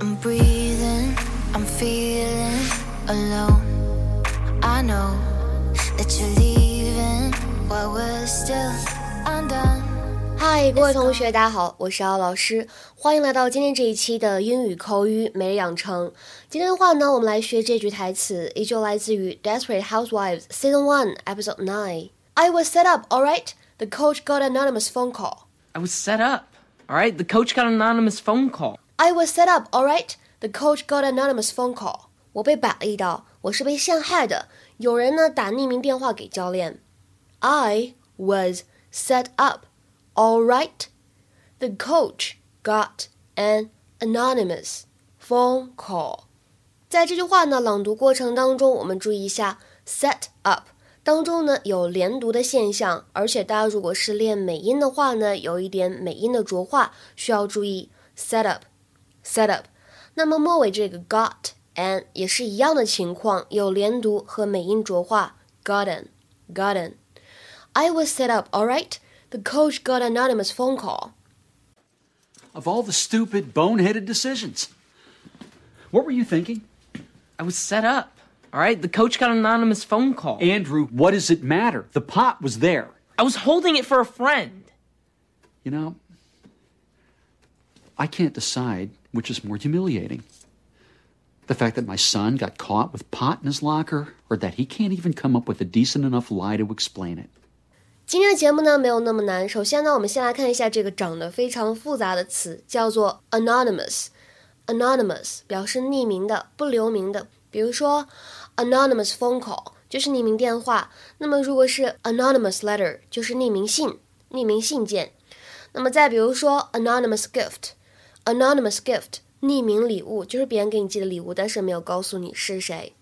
[0.00, 1.16] I'm breathing,
[1.52, 2.60] I'm feeling
[3.08, 3.60] alone.
[4.62, 5.16] I know
[5.96, 7.32] that you're leaving
[7.68, 8.72] while we're still
[9.24, 9.82] undone.
[10.36, 16.12] 嗨，各位同学，大家好，我是奥老师，欢迎来到今天这一期的英语口语每日养成。
[16.48, 23.48] 今天的话呢，我们来学这句台词，依旧来自于《Desperate Housewives》Season One Episode Nine。I was set up, all right.
[23.78, 25.46] The coach got an anonymous phone call.
[25.72, 26.44] I was set up.
[26.86, 28.78] All right, the coach got an anonymous phone call.
[28.98, 30.14] I was set up, all right.
[30.40, 32.06] The coach got an anonymous phone call.
[32.34, 34.48] 我被摆了一道，我是被陷害的。
[34.78, 36.80] 有人呢打匿名电话给教练。
[37.40, 39.66] I was set up,
[40.14, 40.86] all right.
[41.58, 44.82] The coach got an anonymous
[45.20, 46.24] phone call.
[46.88, 50.64] 在这句话呢朗读过程当中，我们注意一下 set up
[51.02, 58.62] 当中呢有连读的现象，而且大家如果是练美音的话呢，有一点美音的浊化，需要注意 set up
[59.22, 59.66] set up。
[60.14, 66.06] 那么末尾这个 got an 也是一样的情况，有连读和美音浊化 gotten
[66.52, 68.98] gotten。I was set up, all right.
[69.30, 71.10] The coach got an anonymous phone call.
[72.52, 74.68] Of all the stupid, boneheaded decisions.
[75.90, 76.60] What were you thinking?
[77.36, 78.12] I was set up.
[78.52, 80.38] All right, the coach got an anonymous phone call.
[80.40, 81.86] Andrew, what does it matter?
[81.92, 82.90] The pot was there.
[83.18, 84.62] I was holding it for a friend.
[85.64, 85.96] You know,
[87.98, 90.22] I can't decide which is more humiliating.
[91.46, 94.64] The fact that my son got caught with pot in his locker, or that he
[94.64, 97.28] can't even come up with a decent enough lie to explain it.
[98.06, 99.48] 今天的节目呢没有那么难。
[99.48, 107.28] 首先呢，我们先来看一下这个长得非常复杂的词，叫做 anonymous。anonymous 表示匿名的、不留名的。
[107.50, 108.08] 比如说
[108.56, 110.90] anonymous phone call 就是匿名电话。
[111.18, 113.98] 那么如果是 anonymous letter 就是匿名信、
[114.30, 115.12] 匿名信件。
[115.72, 117.72] 那么再比如说 anonymous gift。
[118.33, 122.93] anonymous gift 匿名礼物就是别人给你寄的礼物，但是没有告诉你是谁。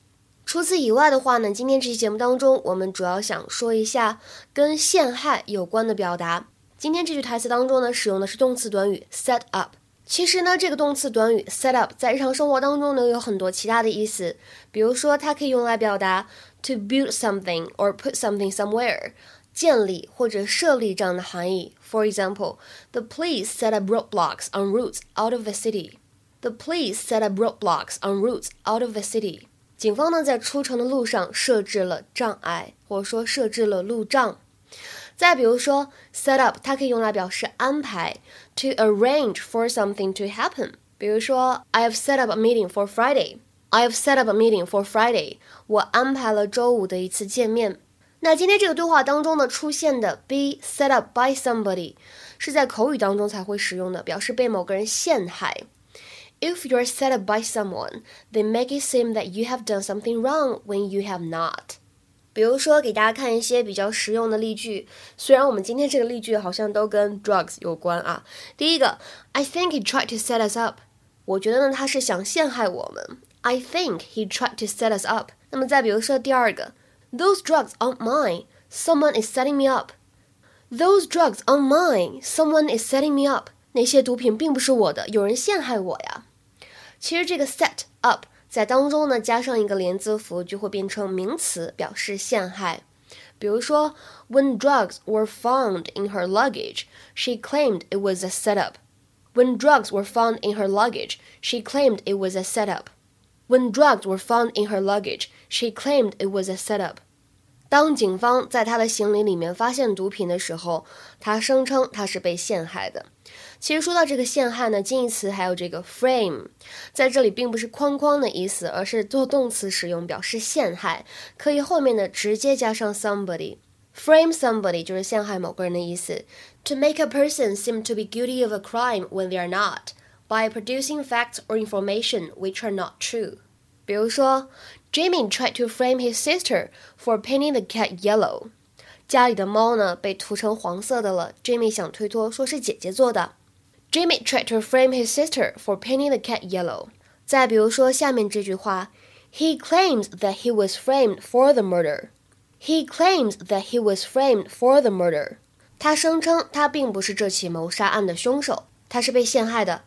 [0.46, 4.22] 除此以外的话呢，今天这期节目当中，我们主要想说一下
[4.54, 6.48] 跟陷害有关的表达。
[6.78, 9.72] 今天这句台词当中呢，使用的是动词短语 set up。
[10.06, 14.38] 其实呢，这个动词短语 set up 在日常生活当中呢有很多其他的意思，
[14.72, 16.30] 比如说它可以用来表达
[16.62, 19.12] to build something or put something somewhere，
[19.57, 21.75] 建立或者设立这样的含义。
[21.83, 22.59] For example,
[22.93, 25.93] the police set up roadblocks on routes out of the city.
[26.41, 29.43] The police set up roadblocks on routes out of the city.
[29.77, 34.39] 警方呢在出城的路上设置了障碍，或者说设置了路障。
[35.17, 38.17] 再比如说，set up 它可以用来表示安排，
[38.57, 40.73] to arrange for something to happen。
[40.99, 45.39] 比如说，I have set up a meeting for Friday。I have set up a meeting for Friday。
[45.67, 47.79] 我安排了周五的一次见面。
[48.20, 51.96] 那今天这个对话当中呢出现的 be set up by somebody
[52.38, 55.64] 是在口语当中才会使用的，表示被某个人陷害。
[56.40, 60.62] If you're set up by someone, they make it seem that you have done something wrong
[60.66, 61.78] when you have not.
[62.34, 64.88] 比如说，给大家看一些比较实用的例句。
[65.18, 68.24] 虽然我们今天这个例句好像都跟 drugs 有关啊。
[68.56, 69.00] 第一个
[69.32, 70.82] ，I think he tried to set us up。
[71.26, 73.18] 我觉得呢，他是想陷害我们。
[73.42, 75.32] I think he tried to set us up。
[75.50, 76.74] 那么再比如说第二个
[77.13, 78.45] ，Those drugs aren't mine.
[78.71, 79.93] Someone is setting me up.
[80.71, 82.23] Those drugs aren't mine.
[82.23, 83.51] Someone is setting me up.
[83.73, 86.25] 那些毒品并不是我的，有人陷害我呀。
[86.99, 92.83] 其实这个 set up 在当中呢，加上一个连字符就会变成名词，表示陷害。
[93.39, 93.95] 比如说，
[94.31, 96.85] When drugs were found in her luggage,
[97.15, 98.75] she claimed it was a setup.
[99.35, 102.85] When drugs were found in her luggage, she claimed it was a setup.
[103.49, 106.97] When drugs were found in her luggage, she claimed it was a setup.
[107.69, 110.85] 当警方在他的行李里面发现毒品的时候，
[111.19, 113.07] 他声称他是被陷害的。
[113.59, 116.49] 其实说到这个陷害呢，近义词还有这个 frame，
[116.93, 121.07] 在这里并不是框框的意思，而是做动词使用，表示陷害，
[121.39, 126.25] 可以后面的直接加上 somebody。frame somebody 就是陷害某个人的意思。
[126.65, 129.93] To make a person seem to be guilty of a crime when they are not,
[130.29, 133.39] by producing facts or information which are not true。
[133.85, 134.49] 比如说，
[134.93, 138.49] Jimmy tried to frame his sister for painting the cat yellow。
[139.09, 143.33] 家里的猫呢被涂成黄色的了，Jimmy 想推脱说是姐姐做的。
[143.91, 146.89] Jimmy tried to frame his sister for painting the cat yellow。
[147.27, 148.91] 再比如说下面这句话，
[149.35, 152.09] He claims that he was framed for the murder.
[152.61, 155.37] He claims that he was framed for the murder.
[155.79, 159.85] 他声称他并不是这起谋杀案的凶手，他是被陷害的。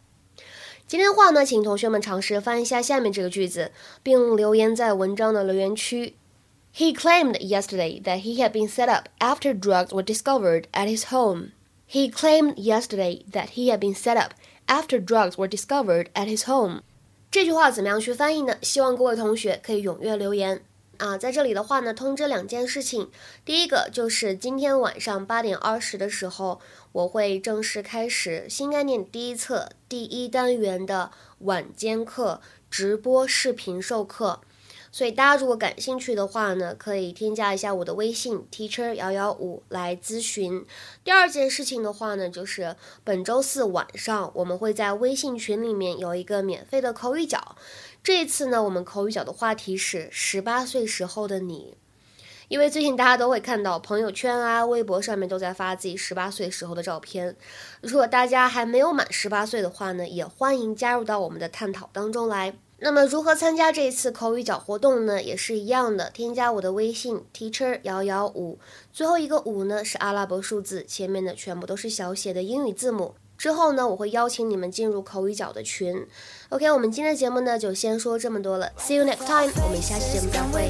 [0.90, 3.72] 今天的话呢，请同学们尝试翻译一下下面这个句子，
[4.04, 6.16] 并留言在文章的留言区。
[6.76, 11.52] He claimed yesterday that he had been set up after drugs were discovered at his home.
[11.90, 14.32] He claimed yesterday that he had been set up
[14.68, 16.82] after drugs were discovered at his home.
[17.32, 18.58] 这句话怎么样去翻译呢？
[18.62, 20.62] 希望各位同学可以踊跃留言
[21.00, 21.17] 啊！
[21.17, 23.11] 在这里的话呢，通知两件事情。
[23.43, 26.61] 第一个就是今天晚上八点二十的时候，
[26.93, 34.43] 我会正式开始新概念第一册第一单元的晚间课直播视频授课。
[34.93, 40.67] 所以大家如果感兴趣的话呢，可以添加一下我的微信 teacher 幺幺五来咨询。
[41.05, 42.75] 第二件事情的话呢，就是
[43.05, 47.56] 本周四晚上我们会在微信群里面有一个免费的口语角。
[48.02, 51.76] 这一次呢，我们口语角的话题是十八岁时候的你，
[52.49, 57.37] 因为最近大家都会看到朋友圈啊、微博上面都在发自己十八岁时候的照片。
[57.82, 62.55] 如果大家还没有满十八岁的话呢，也欢迎加入到我们的探讨当中来。
[62.79, 65.23] 那么如何参加这一次口语角活动呢？
[65.23, 68.58] 也是一样的，添加我的微信 teacher 幺幺五，
[68.91, 73.17] 最后一个五呢是阿拉伯数字，前面的全部都是小写的英语字母。
[73.41, 76.07] 之后呢，我会邀请你们进入口语角的群。
[76.51, 80.69] OK，我们今天的节目呢就先说这么多了，See you next time，我们下期节目再会。